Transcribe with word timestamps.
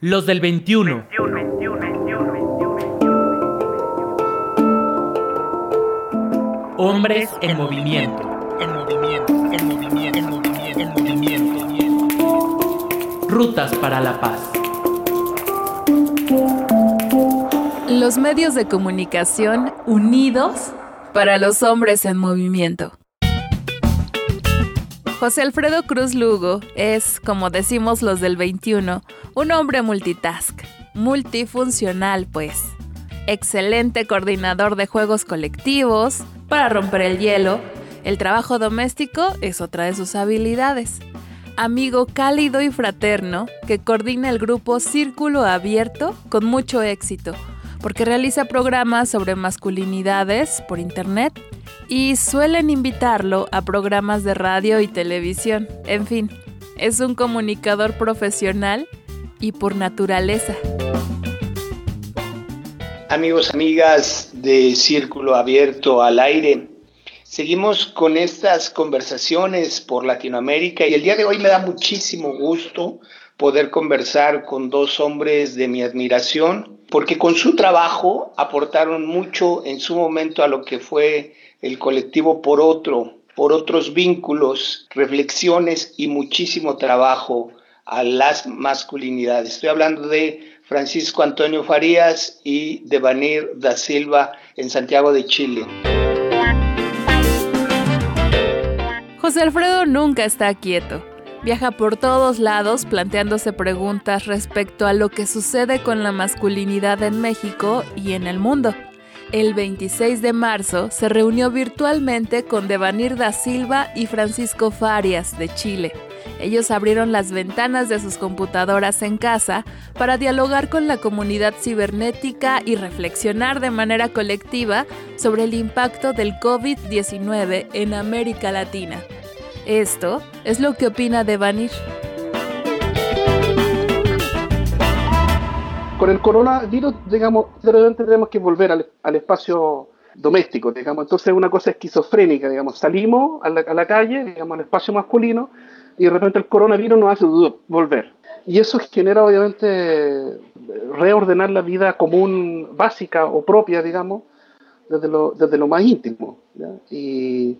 Los 0.00 0.26
del 0.26 0.40
21. 0.40 1.06
Hombres 6.76 7.30
en 7.40 7.56
movimiento. 7.56 8.22
En 8.60 8.74
movimiento, 8.74 9.32
en 9.32 9.66
movimiento, 9.66 10.18
en 10.18 10.28
movimiento, 10.28 10.80
en 11.30 11.52
movimiento. 11.54 12.88
Rutas 13.26 13.74
para 13.76 14.02
la 14.02 14.20
paz. 14.20 14.50
Los 17.88 18.18
medios 18.18 18.54
de 18.54 18.66
comunicación 18.66 19.72
unidos 19.86 20.74
para 21.14 21.38
los 21.38 21.62
hombres 21.62 22.04
en 22.04 22.18
movimiento. 22.18 22.92
José 25.18 25.40
Alfredo 25.40 25.82
Cruz 25.84 26.14
Lugo 26.14 26.60
es, 26.74 27.20
como 27.20 27.48
decimos 27.48 28.02
los 28.02 28.20
del 28.20 28.36
21, 28.36 29.02
un 29.34 29.50
hombre 29.50 29.80
multitask, 29.80 30.60
multifuncional 30.92 32.26
pues. 32.26 32.62
Excelente 33.26 34.06
coordinador 34.06 34.76
de 34.76 34.86
juegos 34.86 35.24
colectivos, 35.24 36.18
para 36.50 36.68
romper 36.68 37.00
el 37.00 37.18
hielo, 37.18 37.60
el 38.04 38.18
trabajo 38.18 38.58
doméstico 38.58 39.32
es 39.40 39.62
otra 39.62 39.84
de 39.84 39.94
sus 39.94 40.14
habilidades. 40.14 40.98
Amigo 41.56 42.06
cálido 42.06 42.60
y 42.60 42.70
fraterno 42.70 43.46
que 43.66 43.78
coordina 43.78 44.28
el 44.28 44.38
grupo 44.38 44.80
Círculo 44.80 45.46
Abierto 45.46 46.14
con 46.28 46.44
mucho 46.44 46.82
éxito, 46.82 47.34
porque 47.86 48.04
realiza 48.04 48.46
programas 48.46 49.10
sobre 49.10 49.36
masculinidades 49.36 50.60
por 50.66 50.80
internet 50.80 51.32
y 51.86 52.16
suelen 52.16 52.68
invitarlo 52.68 53.46
a 53.52 53.62
programas 53.62 54.24
de 54.24 54.34
radio 54.34 54.80
y 54.80 54.88
televisión. 54.88 55.68
En 55.86 56.04
fin, 56.04 56.28
es 56.78 56.98
un 56.98 57.14
comunicador 57.14 57.92
profesional 57.92 58.88
y 59.38 59.52
por 59.52 59.76
naturaleza. 59.76 60.56
Amigos, 63.08 63.54
amigas 63.54 64.30
de 64.32 64.74
Círculo 64.74 65.36
Abierto 65.36 66.02
al 66.02 66.18
Aire, 66.18 66.66
seguimos 67.22 67.86
con 67.86 68.16
estas 68.16 68.68
conversaciones 68.68 69.80
por 69.80 70.04
Latinoamérica 70.04 70.88
y 70.88 70.94
el 70.94 71.04
día 71.04 71.14
de 71.14 71.24
hoy 71.24 71.38
me 71.38 71.50
da 71.50 71.60
muchísimo 71.60 72.36
gusto 72.36 72.98
poder 73.36 73.70
conversar 73.70 74.44
con 74.44 74.70
dos 74.70 74.98
hombres 75.00 75.54
de 75.54 75.68
mi 75.68 75.82
admiración, 75.82 76.78
porque 76.90 77.18
con 77.18 77.34
su 77.34 77.56
trabajo 77.56 78.32
aportaron 78.36 79.06
mucho 79.06 79.64
en 79.64 79.80
su 79.80 79.94
momento 79.94 80.42
a 80.42 80.48
lo 80.48 80.62
que 80.62 80.78
fue 80.78 81.34
el 81.60 81.78
colectivo 81.78 82.42
por 82.42 82.60
otro, 82.60 83.14
por 83.34 83.52
otros 83.52 83.92
vínculos, 83.92 84.86
reflexiones 84.94 85.94
y 85.96 86.08
muchísimo 86.08 86.76
trabajo 86.76 87.52
a 87.84 88.02
las 88.02 88.46
masculinidades. 88.46 89.54
Estoy 89.54 89.68
hablando 89.68 90.08
de 90.08 90.52
Francisco 90.64 91.22
Antonio 91.22 91.62
Farías 91.62 92.40
y 92.42 92.80
de 92.88 92.98
Vanir 92.98 93.50
da 93.54 93.76
Silva 93.76 94.32
en 94.56 94.70
Santiago 94.70 95.12
de 95.12 95.24
Chile. 95.26 95.66
José 99.18 99.42
Alfredo 99.42 99.86
nunca 99.86 100.24
está 100.24 100.54
quieto. 100.54 101.15
Viaja 101.46 101.70
por 101.70 101.96
todos 101.96 102.40
lados 102.40 102.86
planteándose 102.86 103.52
preguntas 103.52 104.26
respecto 104.26 104.84
a 104.84 104.92
lo 104.92 105.10
que 105.10 105.26
sucede 105.26 105.80
con 105.80 106.02
la 106.02 106.10
masculinidad 106.10 107.00
en 107.04 107.20
México 107.20 107.84
y 107.94 108.14
en 108.14 108.26
el 108.26 108.40
mundo. 108.40 108.74
El 109.30 109.54
26 109.54 110.22
de 110.22 110.32
marzo 110.32 110.88
se 110.90 111.08
reunió 111.08 111.52
virtualmente 111.52 112.42
con 112.42 112.66
Devanir 112.66 113.14
da 113.14 113.30
Silva 113.30 113.92
y 113.94 114.06
Francisco 114.06 114.72
Farias 114.72 115.38
de 115.38 115.48
Chile. 115.54 115.92
Ellos 116.40 116.72
abrieron 116.72 117.12
las 117.12 117.30
ventanas 117.30 117.88
de 117.88 118.00
sus 118.00 118.18
computadoras 118.18 119.00
en 119.02 119.16
casa 119.16 119.64
para 119.96 120.18
dialogar 120.18 120.68
con 120.68 120.88
la 120.88 120.96
comunidad 120.96 121.54
cibernética 121.56 122.60
y 122.64 122.74
reflexionar 122.74 123.60
de 123.60 123.70
manera 123.70 124.08
colectiva 124.08 124.84
sobre 125.16 125.44
el 125.44 125.54
impacto 125.54 126.12
del 126.12 126.32
COVID-19 126.40 127.68
en 127.72 127.94
América 127.94 128.50
Latina. 128.50 129.00
Esto 129.66 130.22
es 130.44 130.60
lo 130.60 130.74
que 130.74 130.86
opina 130.86 131.24
Devanir. 131.24 131.70
con 135.98 136.10
el 136.10 136.20
coronavirus, 136.20 136.94
digamos, 137.10 137.46
tenemos 137.62 138.28
que 138.28 138.38
volver 138.38 138.70
al, 138.70 139.16
espacio 139.16 139.88
doméstico, 140.14 140.72
digamos. 140.72 141.04
Entonces 141.04 141.28
es 141.28 141.34
una 141.34 141.50
cosa 141.50 141.70
esquizofrénica, 141.70 142.48
digamos. 142.48 142.78
Salimos 142.78 143.40
a 143.42 143.48
la, 143.48 143.86
calle, 143.86 144.24
digamos, 144.24 144.56
al 144.56 144.64
espacio 144.64 144.92
masculino, 144.92 145.50
y 145.98 146.04
de 146.04 146.10
repente 146.10 146.38
el 146.38 146.46
coronavirus 146.46 146.98
nos 146.98 147.12
hace 147.12 147.24
volver. 147.68 148.12
Y 148.46 148.58
eso 148.58 148.78
genera, 148.92 149.24
obviamente, 149.24 150.38
reordenar 150.92 151.50
la 151.50 151.62
vida 151.62 151.96
común, 151.96 152.68
básica 152.76 153.24
o 153.24 153.44
propia, 153.44 153.82
digamos, 153.82 154.22
desde 154.88 155.08
lo, 155.08 155.32
desde 155.32 155.56
lo 155.58 155.66
más 155.66 155.82
íntimo. 155.82 156.38
Y 156.90 157.58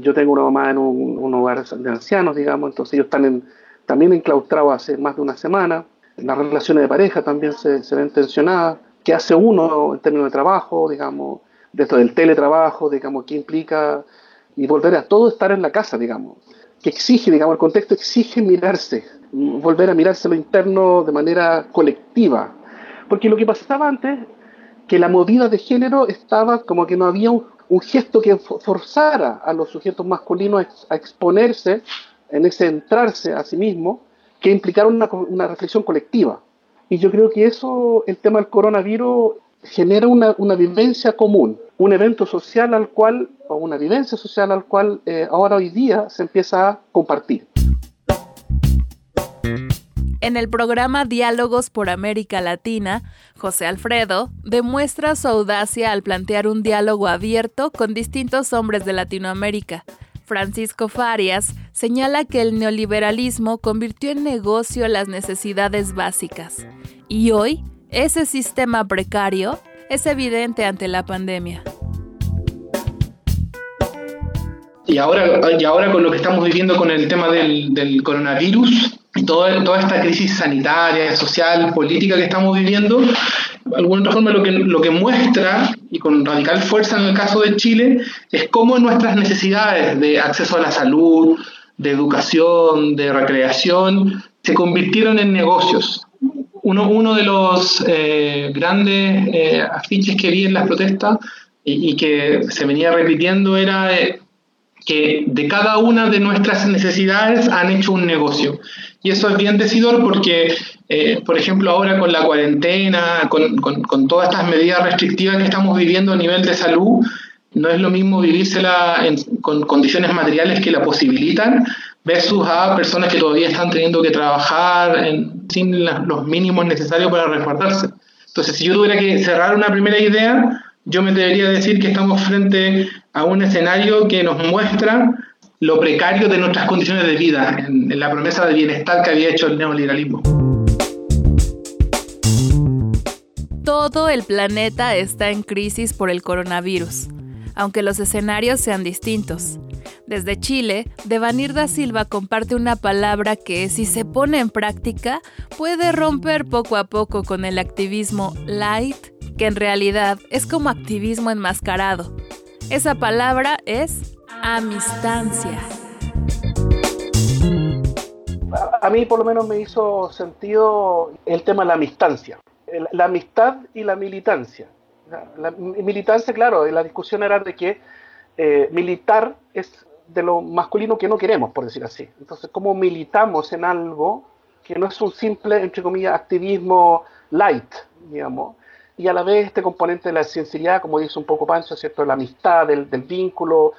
yo 0.00 0.14
tengo 0.14 0.32
una 0.32 0.42
mamá 0.42 0.70
en 0.70 0.78
un, 0.78 1.34
hogar 1.34 1.64
de 1.64 1.90
ancianos, 1.90 2.36
digamos, 2.36 2.70
entonces 2.70 2.94
ellos 2.94 3.06
están 3.06 3.44
también 3.86 4.12
enclaustrados 4.12 4.74
hace 4.74 4.96
más 4.96 5.16
de 5.16 5.22
una 5.22 5.36
semana 5.36 5.84
las 6.22 6.38
relaciones 6.38 6.82
de 6.82 6.88
pareja 6.88 7.22
también 7.22 7.52
se, 7.52 7.82
se 7.82 7.96
ven 7.96 8.10
tensionadas. 8.10 8.78
¿Qué 9.02 9.14
hace 9.14 9.34
uno 9.34 9.94
en 9.94 10.00
términos 10.00 10.26
de 10.26 10.30
trabajo, 10.30 10.88
digamos, 10.88 11.40
de 11.72 11.84
esto 11.84 11.96
del 11.96 12.14
teletrabajo, 12.14 12.90
digamos, 12.90 13.24
qué 13.24 13.34
implica 13.34 14.04
y 14.56 14.66
volver 14.66 14.94
a 14.96 15.02
todo 15.02 15.28
estar 15.28 15.52
en 15.52 15.62
la 15.62 15.70
casa, 15.70 15.96
digamos, 15.96 16.38
que 16.82 16.90
exige, 16.90 17.30
digamos, 17.30 17.54
el 17.54 17.58
contexto 17.58 17.94
exige 17.94 18.42
mirarse, 18.42 19.04
volver 19.32 19.90
a 19.90 19.94
mirarse 19.94 20.28
lo 20.28 20.34
interno 20.34 21.02
de 21.02 21.12
manera 21.12 21.66
colectiva. 21.72 22.52
Porque 23.08 23.28
lo 23.28 23.36
que 23.36 23.46
pasaba 23.46 23.88
antes, 23.88 24.18
que 24.86 24.98
la 24.98 25.08
movida 25.08 25.48
de 25.48 25.58
género 25.58 26.08
estaba 26.08 26.62
como 26.62 26.86
que 26.86 26.96
no 26.96 27.06
había 27.06 27.30
un, 27.30 27.46
gesto 27.78 28.20
que 28.20 28.36
forzara 28.36 29.40
a 29.44 29.52
los 29.52 29.68
sujetos 29.68 30.04
masculinos 30.04 30.86
a, 30.88 30.96
exponerse, 30.96 31.82
en 32.30 32.46
ese 32.46 32.66
entrarse 32.66 33.32
a 33.32 33.44
sí 33.44 33.56
mismo, 33.56 34.00
que 34.40 34.50
implicaron 34.50 35.00
una, 35.28 35.46
reflexión 35.46 35.82
colectiva. 35.84 36.40
Y 36.88 36.98
yo 36.98 37.10
creo 37.10 37.30
que 37.30 37.44
eso, 37.44 38.02
el 38.08 38.16
tema 38.16 38.40
del 38.40 38.48
coronavirus, 38.48 39.34
genera 39.62 40.08
una, 40.08 40.34
una 40.38 40.56
vivencia 40.56 41.12
común, 41.12 41.60
un 41.78 41.92
evento 41.92 42.26
social 42.26 42.74
al 42.74 42.88
cual, 42.88 43.28
o 43.46 43.56
una 43.56 43.76
vivencia 43.76 44.18
social 44.18 44.50
al 44.50 44.64
cual 44.64 45.00
eh, 45.06 45.28
ahora 45.30 45.56
hoy 45.56 45.68
día 45.68 46.08
se 46.08 46.22
empieza 46.22 46.68
a 46.68 46.80
compartir. 46.90 47.46
En 50.20 50.36
el 50.36 50.48
programa 50.50 51.04
Diálogos 51.04 51.70
por 51.70 51.88
América 51.88 52.40
Latina, 52.40 53.02
José 53.38 53.66
Alfredo 53.66 54.30
demuestra 54.44 55.16
su 55.16 55.28
audacia 55.28 55.92
al 55.92 56.02
plantear 56.02 56.46
un 56.46 56.62
diálogo 56.62 57.08
abierto 57.08 57.70
con 57.70 57.94
distintos 57.94 58.52
hombres 58.52 58.84
de 58.84 58.92
Latinoamérica, 58.92 59.84
Francisco 60.30 60.86
Farias 60.86 61.56
señala 61.72 62.24
que 62.24 62.40
el 62.40 62.56
neoliberalismo 62.56 63.58
convirtió 63.58 64.12
en 64.12 64.22
negocio 64.22 64.86
las 64.86 65.08
necesidades 65.08 65.92
básicas 65.92 66.64
y 67.08 67.32
hoy 67.32 67.64
ese 67.88 68.26
sistema 68.26 68.86
precario 68.86 69.58
es 69.88 70.06
evidente 70.06 70.64
ante 70.64 70.86
la 70.86 71.04
pandemia. 71.04 71.64
Y 74.86 74.98
ahora, 74.98 75.40
y 75.58 75.64
ahora 75.64 75.90
con 75.90 76.04
lo 76.04 76.12
que 76.12 76.18
estamos 76.18 76.44
viviendo 76.44 76.76
con 76.76 76.92
el 76.92 77.08
tema 77.08 77.28
del, 77.28 77.74
del 77.74 78.00
coronavirus, 78.04 78.99
y 79.14 79.24
toda, 79.24 79.80
esta 79.80 80.00
crisis 80.00 80.36
sanitaria, 80.36 81.14
social, 81.16 81.72
política 81.74 82.16
que 82.16 82.24
estamos 82.24 82.56
viviendo, 82.56 83.00
de 83.00 83.76
alguna 83.76 84.10
forma 84.12 84.30
lo 84.30 84.42
que, 84.42 84.52
lo 84.52 84.80
que 84.80 84.90
muestra, 84.90 85.70
y 85.90 85.98
con 85.98 86.24
radical 86.24 86.62
fuerza 86.62 86.98
en 86.98 87.06
el 87.06 87.14
caso 87.14 87.40
de 87.40 87.56
Chile, 87.56 88.02
es 88.30 88.48
cómo 88.48 88.78
nuestras 88.78 89.16
necesidades 89.16 89.98
de 89.98 90.20
acceso 90.20 90.56
a 90.56 90.60
la 90.60 90.70
salud, 90.70 91.38
de 91.76 91.90
educación, 91.90 92.94
de 92.94 93.12
recreación, 93.12 94.22
se 94.42 94.54
convirtieron 94.54 95.18
en 95.18 95.32
negocios. 95.32 96.06
Uno, 96.62 96.88
uno 96.88 97.14
de 97.14 97.24
los 97.24 97.82
eh, 97.88 98.52
grandes 98.54 99.28
eh, 99.32 99.62
afiches 99.62 100.14
que 100.16 100.30
vi 100.30 100.44
en 100.44 100.54
las 100.54 100.66
protestas 100.66 101.18
y, 101.64 101.90
y, 101.90 101.96
que 101.96 102.42
se 102.48 102.66
venía 102.66 102.92
repitiendo 102.92 103.56
era 103.56 103.98
eh, 103.98 104.20
que 104.84 105.24
de 105.26 105.48
cada 105.48 105.78
una 105.78 106.08
de 106.08 106.20
nuestras 106.20 106.66
necesidades 106.66 107.48
han 107.48 107.70
hecho 107.70 107.92
un 107.92 108.06
negocio. 108.06 108.60
Y 109.02 109.10
eso 109.10 109.28
es 109.28 109.36
bien 109.36 109.56
decidor 109.56 110.02
porque, 110.02 110.54
eh, 110.88 111.22
por 111.24 111.38
ejemplo, 111.38 111.70
ahora 111.70 111.98
con 111.98 112.12
la 112.12 112.22
cuarentena, 112.22 113.28
con, 113.28 113.56
con, 113.56 114.08
todas 114.08 114.28
estas 114.28 114.48
medidas 114.48 114.82
restrictivas 114.82 115.36
que 115.36 115.44
estamos 115.44 115.76
viviendo 115.76 116.12
a 116.12 116.16
nivel 116.16 116.42
de 116.42 116.54
salud, 116.54 117.04
no 117.54 117.68
es 117.68 117.80
lo 117.80 117.90
mismo 117.90 118.20
vivírsela 118.20 119.02
con 119.40 119.62
condiciones 119.62 120.12
materiales 120.12 120.60
que 120.60 120.70
la 120.70 120.82
posibilitan 120.82 121.64
versus 122.04 122.46
a 122.46 122.76
personas 122.76 123.12
que 123.12 123.18
todavía 123.18 123.48
están 123.48 123.70
teniendo 123.70 124.02
que 124.02 124.10
trabajar 124.10 125.04
sin 125.48 125.84
los 125.84 126.26
mínimos 126.26 126.64
necesarios 126.66 127.10
para 127.10 127.26
resguardarse. 127.26 127.88
Entonces, 128.28 128.56
si 128.56 128.64
yo 128.64 128.74
tuviera 128.74 128.98
que 128.98 129.22
cerrar 129.24 129.56
una 129.56 129.66
primera 129.66 129.98
idea, 129.98 130.62
yo 130.84 131.02
me 131.02 131.12
debería 131.12 131.50
decir 131.50 131.78
que 131.78 131.88
estamos 131.88 132.20
frente 132.22 132.88
a 133.12 133.24
un 133.24 133.42
escenario 133.42 134.08
que 134.08 134.22
nos 134.22 134.38
muestra 134.46 135.12
lo 135.60 135.78
precario 135.78 136.28
de 136.28 136.38
nuestras 136.38 136.66
condiciones 136.66 137.06
de 137.06 137.16
vida, 137.16 137.56
en, 137.66 137.98
la 137.98 138.10
promesa 138.10 138.46
de 138.46 138.54
bienestar 138.54 139.02
que 139.02 139.10
había 139.10 139.30
hecho 139.30 139.46
el 139.46 139.58
neoliberalismo. 139.58 140.22
todo 143.62 144.08
el 144.08 144.24
planeta 144.24 144.96
está 144.96 145.30
en 145.30 145.42
crisis 145.42 145.94
por 145.94 146.10
el 146.10 146.22
coronavirus, 146.22 147.08
aunque 147.54 147.82
los 147.82 147.98
escenarios 147.98 148.60
sean 148.60 148.84
distintos. 148.84 149.58
Desde 150.06 150.38
Chile, 150.38 150.86
Devanir 151.04 151.54
da 151.54 151.68
Silva 151.68 152.04
comparte 152.04 152.54
una 152.54 152.76
palabra 152.76 153.36
que, 153.36 153.68
si 153.68 153.86
se 153.86 154.04
pone 154.04 154.38
en 154.38 154.50
práctica, 154.50 155.20
puede 155.56 155.92
romper 155.92 156.44
poco 156.44 156.76
a 156.76 156.84
poco 156.84 157.22
con 157.22 157.44
el 157.44 157.58
activismo 157.58 158.34
light, 158.44 158.96
que 159.40 159.46
en 159.46 159.56
realidad 159.56 160.18
es 160.28 160.44
como 160.44 160.68
activismo 160.68 161.30
enmascarado. 161.30 162.14
Esa 162.68 162.96
palabra 162.96 163.56
es 163.64 164.18
amistancia. 164.42 165.58
A 168.82 168.90
mí 168.90 169.06
por 169.06 169.20
lo 169.20 169.24
menos 169.24 169.48
me 169.48 169.58
hizo 169.58 170.12
sentido 170.12 171.12
el 171.24 171.42
tema 171.42 171.62
de 171.62 171.68
la 171.68 171.72
amistancia, 171.72 172.38
la 172.92 173.06
amistad 173.06 173.56
y 173.72 173.82
la 173.82 173.96
militancia. 173.96 174.68
La 175.38 175.50
militancia, 175.52 176.34
claro, 176.34 176.66
la 176.66 176.82
discusión 176.82 177.22
era 177.22 177.38
de 177.38 177.54
que 177.54 177.80
eh, 178.36 178.68
militar 178.72 179.36
es 179.54 179.86
de 180.06 180.22
lo 180.22 180.42
masculino 180.42 180.98
que 180.98 181.08
no 181.08 181.16
queremos, 181.16 181.52
por 181.52 181.64
decir 181.64 181.82
así. 181.82 182.06
Entonces, 182.20 182.50
¿cómo 182.52 182.74
militamos 182.74 183.54
en 183.54 183.64
algo 183.64 184.22
que 184.62 184.74
no 184.74 184.86
es 184.86 185.00
un 185.00 185.12
simple, 185.12 185.62
entre 185.62 185.82
comillas, 185.82 186.14
activismo 186.14 187.04
light, 187.30 187.74
digamos? 188.10 188.59
Y 189.00 189.08
a 189.08 189.12
la 189.12 189.22
vez 189.22 189.46
este 189.46 189.62
componente 189.62 190.08
de 190.08 190.12
la 190.12 190.24
sinceridad, 190.24 190.82
como 190.82 190.98
dice 190.98 191.18
un 191.18 191.24
poco 191.24 191.46
Pancho, 191.46 191.74
¿cierto? 191.74 192.04
La 192.04 192.14
amistad, 192.14 192.66
del, 192.66 192.84
vínculo, 192.84 193.72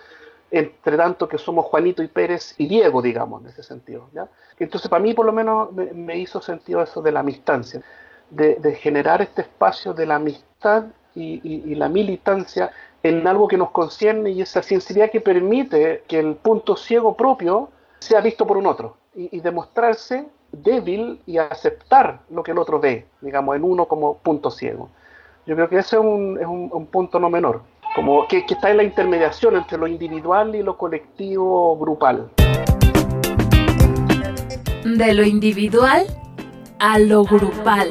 entre 0.50 0.97
tanto 0.97 1.27
que 1.27 1.38
somos 1.38 1.65
Juanito 1.65 2.01
y 2.01 2.07
Pérez 2.07 2.56
y 2.57 2.68
Diego, 2.68 3.01
digamos, 3.01 3.44
en 3.44 3.50
ese 3.50 3.63
sentido. 3.63 4.09
Entonces, 4.57 4.89
para 4.89 5.01
mí, 5.01 5.13
por 5.13 5.25
lo 5.25 5.31
menos, 5.31 5.71
me, 5.73 6.18
hizo 6.18 6.41
sentido 6.41 6.81
eso 6.81 7.01
de 7.01 7.12
la 7.12 7.19
amistancia, 7.19 7.81
de, 8.29 8.75
generar 8.75 9.21
este 9.21 9.44
espacio 9.44 9.94
de 9.94 10.06
la 10.06 10.15
amistad 10.15 10.85
y 11.13 11.75
la 11.75 11.89
militancia 11.89 12.71
en 13.03 13.27
algo 13.27 13.47
que 13.47 13.57
nos 13.57 13.71
concierne 13.71 14.31
y 14.31 14.41
esa 14.41 14.62
sinceridad 14.62 15.09
que 15.09 15.21
permite 15.21 16.03
que 16.07 16.19
el 16.19 16.35
punto 16.35 16.75
ciego 16.75 17.15
propio 17.15 17.69
sea 18.00 18.21
visto 18.21 18.45
por 18.45 18.57
un 18.57 18.68
otro 18.68 18.97
y, 19.15 19.39
demostrarse 19.39 20.27
débil 20.51 21.21
y 21.25 21.38
aceptar 21.38 22.21
lo 22.29 22.44
que 22.44 22.51
el 22.51 22.57
otro 22.57 22.79
ve, 22.79 23.06
digamos, 23.21 23.56
en 23.56 23.63
uno 23.63 23.85
como 23.88 24.18
punto 24.18 24.51
ciego. 24.51 24.89
Yo 25.47 25.55
creo 25.55 25.69
que 25.69 25.79
ese 25.79 25.95
es 25.95 26.01
un, 26.01 26.38
es 26.39 26.45
un, 26.45 26.85
punto 26.85 27.19
no 27.19 27.29
menor, 27.29 27.63
como 27.95 28.27
que, 28.27 28.45
que 28.45 28.53
está 28.53 28.69
en 28.69 28.77
la 28.77 28.83
intermediación 28.83 29.55
entre 29.55 29.77
lo 29.77 29.88
individual 29.88 30.53
y 30.53 30.61
lo 30.61 30.77
colectivo 30.77 31.77
grupal. 31.77 32.29
De 34.85 35.13
lo 35.13 35.23
individual 35.23 36.05
a 36.79 36.99
lo 36.99 37.23
grupal. 37.23 37.89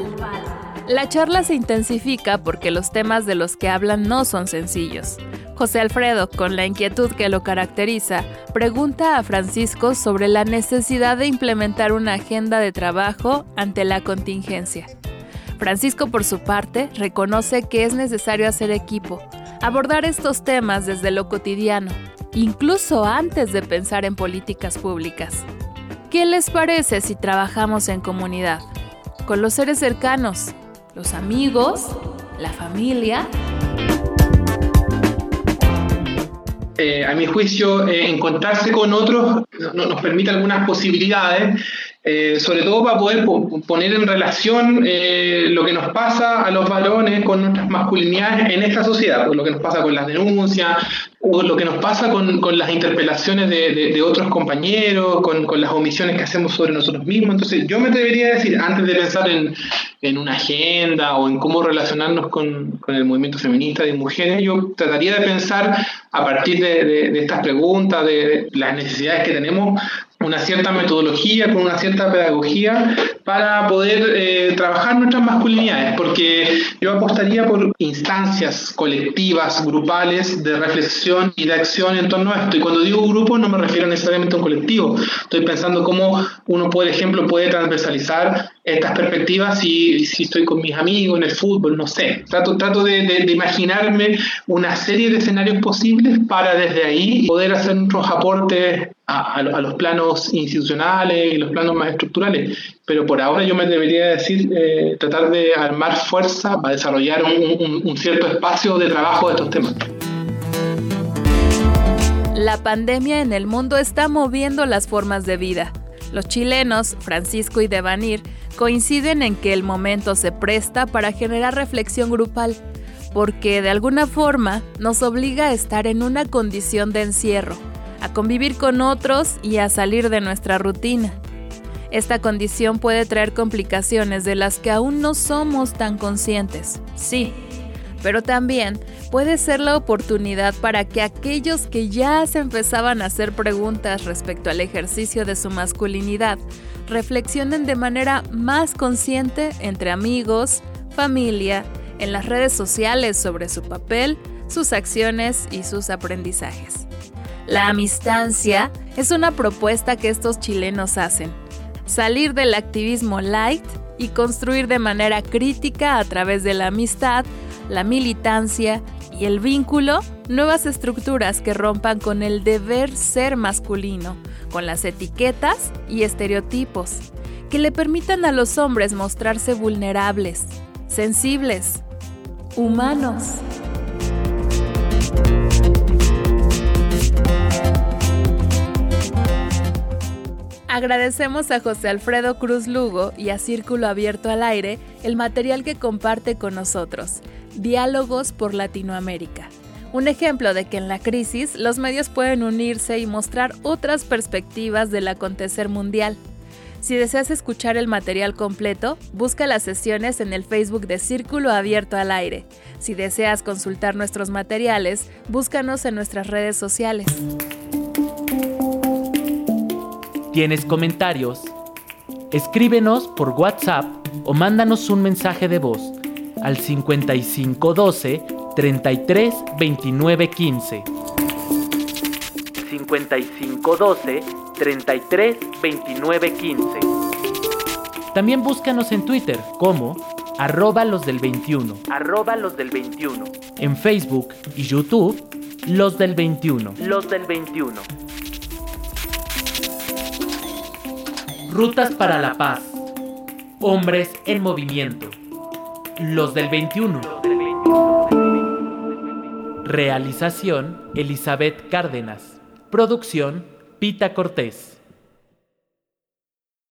La 0.87 1.09
charla 1.09 1.43
se 1.43 1.55
intensifica 1.55 2.39
porque 2.39 2.71
los 2.71 2.93
temas 2.93 3.27
de 3.27 3.35
los 3.35 3.57
que 3.57 3.69
hablan 3.69 4.05
no 4.05 4.25
son 4.25 4.47
sencillos. 4.47 5.19
José 5.57 5.81
Alfredo, 5.81 6.31
con 6.31 6.57
la 6.57 6.67
inquietud 6.67 7.11
que 7.11 7.29
lo 7.29 7.43
caracteriza, 7.43 8.25
pregunta 8.55 9.19
a 9.19 9.23
Francisco 9.23 9.95
sobre 9.95 10.29
la 10.29 10.45
necesidad 10.45 11.17
de 11.17 11.27
implementar 11.27 11.93
una 11.93 12.15
agenda 12.15 12.61
de 12.61 12.73
trabajo 12.73 13.45
ante 13.57 13.85
la 13.85 14.01
contingencia. 14.03 14.87
Francisco, 15.61 16.07
por 16.07 16.25
su 16.25 16.39
parte, 16.39 16.89
reconoce 16.95 17.69
que 17.69 17.85
es 17.85 17.93
necesario 17.93 18.49
hacer 18.49 18.71
equipo, 18.71 19.21
abordar 19.61 20.07
estos 20.07 20.43
temas 20.43 20.87
desde 20.87 21.11
lo 21.11 21.29
cotidiano, 21.29 21.93
incluso 22.33 23.05
antes 23.05 23.53
de 23.53 23.61
pensar 23.61 24.07
en 24.07 24.17
políticas 24.17 24.79
públicas. 24.79 25.45
¿Qué 26.11 26.25
les 26.25 26.49
parece 26.49 27.03
si 27.03 27.15
trabajamos 27.15 27.91
en 27.91 28.01
comunidad? 28.01 28.61
Con 29.27 29.43
los 29.43 29.53
seres 29.53 29.79
cercanos, 29.79 30.55
los 30.95 31.13
amigos, 31.13 31.89
la 32.39 32.51
familia. 32.55 33.29
Eh, 36.79 37.05
a 37.05 37.15
mi 37.15 37.27
juicio, 37.27 37.87
eh, 37.87 38.09
encontrarse 38.09 38.73
con 38.73 38.95
otros 38.95 39.43
nos 39.75 40.01
permite 40.01 40.31
algunas 40.31 40.67
posibilidades 40.67 41.61
eh, 42.03 42.41
sobre 42.41 42.63
todo 42.63 42.83
para 42.83 42.99
poder 42.99 43.27
poner 43.67 43.93
en 43.93 44.07
relación 44.07 44.85
eh, 44.87 45.49
lo 45.51 45.65
que 45.67 45.75
nos 45.75 45.93
pasa 45.93 46.43
a 46.43 46.51
los 46.51 46.69
varones 46.69 47.23
con 47.25 47.43
nuestras 47.43 47.69
masculinidades 47.69 48.55
en 48.55 48.63
esta 48.63 48.83
sociedad, 48.83 49.27
pues 49.27 49.37
lo 49.37 49.45
que 49.45 49.51
nos 49.51 49.61
pasa 49.61 49.83
con 49.83 49.95
las 49.95 50.07
denuncias, 50.07 50.79
lo 51.23 51.55
que 51.55 51.67
nos 51.67 51.77
pasa 51.77 52.11
con, 52.11 52.41
con 52.41 52.57
las 52.57 52.71
interpelaciones 52.71 53.51
de, 53.51 53.93
de, 53.93 54.03
otros 54.03 54.29
compañeros, 54.29 55.21
con, 55.21 55.45
con, 55.45 55.61
las 55.61 55.71
omisiones 55.71 56.17
que 56.17 56.23
hacemos 56.23 56.55
sobre 56.55 56.73
nosotros 56.73 57.05
mismos. 57.05 57.35
Entonces 57.35 57.67
yo 57.67 57.79
me 57.79 57.91
debería 57.91 58.35
decir, 58.35 58.59
antes 58.59 58.87
de 58.87 58.95
pensar 58.95 59.29
en, 59.29 59.55
en 60.01 60.19
una 60.19 60.33
agenda 60.33 61.17
o 61.17 61.29
en 61.29 61.39
cómo 61.39 61.63
relacionarnos 61.63 62.29
con, 62.29 62.79
con, 62.79 62.95
el 62.95 63.05
movimiento 63.05 63.39
feminista 63.39 63.85
de 63.85 63.93
mujeres, 63.93 64.43
yo 64.43 64.73
trataría 64.77 65.17
de 65.17 65.27
pensar 65.27 65.87
a 66.11 66.25
partir 66.25 66.59
de, 66.59 66.85
de 67.11 67.19
estas 67.21 67.41
preguntas, 67.41 68.05
de 68.07 68.49
las 68.53 68.75
necesidades 68.75 69.25
que 69.25 69.35
tenemos, 69.35 69.79
una 70.21 70.39
cierta 70.39 70.71
metodología, 70.71 71.51
con 71.51 71.63
una 71.63 71.79
cierta 71.79 72.13
pedagogía 72.13 72.95
para 73.25 73.67
poder 73.69 74.05
eh, 74.15 74.53
trabajar 74.55 74.97
nuestras 74.97 75.23
masculinidades, 75.23 75.95
porque 75.97 76.61
yo 76.81 76.93
apostaría 76.93 77.47
por 77.47 77.73
instancias 77.79 78.71
colectivas, 78.77 79.65
grupales 79.65 80.43
de 80.43 80.59
reflexión 80.59 81.10
y 81.37 81.45
de 81.47 81.55
acción 81.55 81.97
en 81.97 82.09
torno 82.09 82.33
a 82.33 82.45
esto. 82.45 82.57
Y 82.57 82.61
cuando 82.61 82.81
digo 82.81 83.07
grupo 83.07 83.39
no 83.39 83.49
me 83.49 83.59
refiero 83.59 83.87
necesariamente 83.87 84.35
a 84.35 84.39
un 84.39 84.43
colectivo, 84.43 84.97
estoy 85.23 85.45
pensando 85.45 85.83
cómo 85.85 86.25
uno, 86.47 86.71
por 86.71 86.87
ejemplo, 86.87 87.27
puede 87.27 87.49
transversalizar 87.49 88.51
estas 88.65 88.93
perspectivas 88.93 89.61
si, 89.61 90.05
si 90.05 90.25
estoy 90.25 90.45
con 90.45 90.61
mis 90.61 90.75
amigos 90.75 91.19
en 91.19 91.25
el 91.25 91.31
fútbol, 91.31 91.77
no 91.77 91.87
sé. 91.87 92.25
Trato, 92.29 92.57
trato 92.57 92.83
de, 92.83 93.03
de, 93.03 93.33
imaginarme 93.33 94.19
una 94.47 94.77
serie 94.77 95.11
de 95.11 95.19
escenarios 95.19 95.59
posibles 95.59 96.19
para 96.29 96.55
desde 96.55 96.85
ahí 96.85 97.27
poder 97.27 97.53
hacer 97.53 97.77
nuestros 97.77 98.09
aportes 98.09 98.89
a, 99.07 99.35
a, 99.35 99.43
los 99.43 99.75
planos 99.75 100.33
institucionales 100.33 101.35
y 101.35 101.39
los 101.39 101.51
planos 101.51 101.75
más 101.75 101.91
estructurales. 101.91 102.57
Pero 102.85 103.07
por 103.07 103.21
ahora 103.21 103.45
yo 103.45 103.55
me 103.55 103.67
debería 103.67 104.09
decir, 104.09 104.51
eh, 104.55 104.97
tratar 104.99 105.31
de 105.31 105.55
armar 105.55 105.97
fuerza 105.97 106.61
para 106.61 106.75
desarrollar 106.75 107.25
un, 107.25 107.83
un 107.85 107.97
cierto 107.97 108.27
espacio 108.27 108.79
de 108.79 108.89
trabajo 108.89 109.29
de 109.29 109.35
estos 109.35 109.51
temas. 109.51 109.75
La 112.41 112.57
pandemia 112.57 113.21
en 113.21 113.35
el 113.35 113.47
mundo 113.47 113.77
está 113.77 114.09
moviendo 114.09 114.65
las 114.65 114.87
formas 114.87 115.27
de 115.27 115.37
vida. 115.37 115.75
Los 116.11 116.27
chilenos, 116.27 116.97
Francisco 116.99 117.61
y 117.61 117.69
Devanir, 117.69 118.23
coinciden 118.57 119.21
en 119.21 119.37
que 119.37 119.53
el 119.53 119.63
momento 119.63 120.15
se 120.15 120.33
presta 120.33 120.87
para 120.87 121.13
generar 121.13 121.55
reflexión 121.55 122.11
grupal, 122.11 122.57
porque 123.13 123.61
de 123.61 123.69
alguna 123.69 124.07
forma 124.07 124.63
nos 124.79 125.03
obliga 125.03 125.49
a 125.49 125.53
estar 125.53 125.87
en 125.87 126.03
una 126.03 126.25
condición 126.25 126.93
de 126.93 127.03
encierro, 127.03 127.57
a 128.01 128.11
convivir 128.15 128.57
con 128.57 128.81
otros 128.81 129.37
y 129.43 129.59
a 129.59 129.69
salir 129.69 130.09
de 130.09 130.23
nuestra 130.23 130.57
rutina. 130.57 131.13
Esta 131.91 132.21
condición 132.21 132.79
puede 132.79 133.05
traer 133.05 133.35
complicaciones 133.35 134.25
de 134.25 134.37
las 134.37 134.59
que 134.59 134.71
aún 134.71 135.03
no 135.03 135.13
somos 135.13 135.75
tan 135.75 135.99
conscientes, 135.99 136.81
sí, 136.97 137.35
pero 138.03 138.23
también 138.23 138.79
puede 139.11 139.39
ser 139.39 139.61
la 139.61 139.77
oportunidad 139.77 140.55
para 140.55 140.85
que 140.85 141.03
aquellos 141.03 141.67
que 141.67 141.89
ya 141.89 142.27
se 142.27 142.39
empezaban 142.39 143.03
a 143.03 143.07
hacer 143.07 143.33
preguntas 143.33 144.05
respecto 144.05 144.51
al 144.51 144.61
ejercicio 144.61 145.25
de 145.25 145.37
su 145.37 145.51
masculinidad 145.51 146.39
reflexionen 146.87 147.67
de 147.67 147.77
manera 147.77 148.23
más 148.31 148.75
consciente 148.75 149.51
entre 149.61 149.91
amigos, 149.91 150.63
familia, 150.91 151.65
en 151.99 152.13
las 152.13 152.27
redes 152.27 152.53
sociales 152.53 153.17
sobre 153.17 153.49
su 153.49 153.63
papel, 153.63 154.19
sus 154.49 154.73
acciones 154.73 155.47
y 155.51 155.63
sus 155.63 155.91
aprendizajes. 155.91 156.87
La 157.47 157.69
amistancia 157.69 158.71
es 158.97 159.11
una 159.11 159.33
propuesta 159.33 159.97
que 159.97 160.09
estos 160.09 160.41
chilenos 160.41 160.99
hacen. 160.99 161.31
Salir 161.85 162.35
del 162.35 162.55
activismo 162.55 163.21
light 163.21 163.65
y 163.99 164.09
construir 164.09 164.67
de 164.67 164.79
manera 164.79 165.21
crítica 165.21 165.99
a 165.99 166.05
través 166.05 166.43
de 166.43 166.55
la 166.55 166.69
amistad, 166.69 167.25
la 167.71 167.85
militancia 167.85 168.83
y 169.17 169.25
el 169.25 169.39
vínculo 169.41 170.01
nuevas 170.29 170.67
estructuras 170.67 171.41
que 171.41 171.55
rompan 171.55 172.01
con 172.01 172.23
el 172.23 172.43
deber 172.43 172.95
ser 172.95 173.37
masculino, 173.37 174.17
con 174.51 174.67
las 174.67 174.85
etiquetas 174.85 175.71
y 175.89 176.03
estereotipos, 176.03 177.13
que 177.49 177.59
le 177.59 177.73
permitan 177.73 178.25
a 178.25 178.33
los 178.33 178.59
hombres 178.59 178.93
mostrarse 178.93 179.55
vulnerables, 179.55 180.47
sensibles, 180.89 181.83
humanos. 182.57 183.37
Agradecemos 190.67 191.51
a 191.51 191.59
José 191.59 191.89
Alfredo 191.89 192.39
Cruz 192.39 192.69
Lugo 192.69 193.13
y 193.17 193.31
a 193.31 193.39
Círculo 193.39 193.89
Abierto 193.89 194.31
al 194.31 194.45
Aire 194.45 194.79
el 195.03 195.17
material 195.17 195.65
que 195.65 195.75
comparte 195.75 196.37
con 196.37 196.55
nosotros, 196.55 197.23
Diálogos 197.57 198.33
por 198.33 198.55
Latinoamérica. 198.55 199.49
Un 199.93 200.07
ejemplo 200.07 200.55
de 200.55 200.67
que 200.67 200.77
en 200.77 200.89
la 200.89 201.01
crisis 201.01 201.57
los 201.57 201.79
medios 201.79 202.09
pueden 202.09 202.43
unirse 202.43 202.99
y 202.99 203.07
mostrar 203.07 203.55
otras 203.63 204.05
perspectivas 204.05 204.91
del 204.91 205.09
acontecer 205.09 205.69
mundial. 205.69 206.17
Si 206.81 206.97
deseas 206.97 207.31
escuchar 207.31 207.77
el 207.77 207.89
material 207.89 208.35
completo, 208.35 208.97
busca 209.13 209.47
las 209.47 209.65
sesiones 209.65 210.21
en 210.21 210.33
el 210.33 210.45
Facebook 210.45 210.87
de 210.87 210.99
Círculo 210.99 211.51
Abierto 211.51 211.97
al 211.97 212.11
Aire. 212.11 212.45
Si 212.79 212.95
deseas 212.95 213.43
consultar 213.43 213.97
nuestros 213.97 214.31
materiales, 214.31 215.11
búscanos 215.29 215.85
en 215.85 215.97
nuestras 215.97 216.29
redes 216.29 216.57
sociales. 216.57 217.07
¿Tienes 220.33 220.65
comentarios? 220.65 221.43
Escríbenos 222.31 223.09
por 223.09 223.31
WhatsApp 223.31 223.85
o 224.25 224.33
mándanos 224.33 224.89
un 224.89 225.03
mensaje 225.03 225.49
de 225.49 225.59
voz 225.59 226.00
al 226.43 226.57
5512 226.57 228.23
33 228.57 229.35
29 229.59 230.31
15. 230.31 230.85
5512 232.71 234.23
33 234.59 235.37
29 235.63 236.33
15. 236.35 236.81
También 238.15 238.43
búscanos 238.43 238.91
en 238.93 239.05
Twitter 239.05 239.39
como 239.59 239.97
arroba 240.39 240.85
los 240.85 241.07
del 241.07 241.19
21. 241.19 241.77
Arroba 241.91 242.37
los 242.37 242.57
del 242.57 242.71
21. 242.71 243.25
En 243.59 243.77
Facebook 243.77 244.35
y 244.57 244.63
YouTube, 244.63 245.23
los 245.67 245.99
del 245.99 246.15
21. 246.15 246.75
Los 246.79 247.09
del 247.09 247.27
21. 247.27 247.81
Rutas 251.51 251.93
para 251.93 252.21
la 252.21 252.35
paz. 252.35 252.61
Hombres 253.61 254.11
en 254.25 254.43
movimiento. 254.43 255.11
Los 256.03 256.33
del 256.33 256.49
21. 256.49 257.01
Realización 259.65 260.81
Elizabeth 260.95 261.69
Cárdenas. 261.69 262.41
Producción 262.71 263.45
Pita 263.79 264.15
Cortés. 264.15 264.70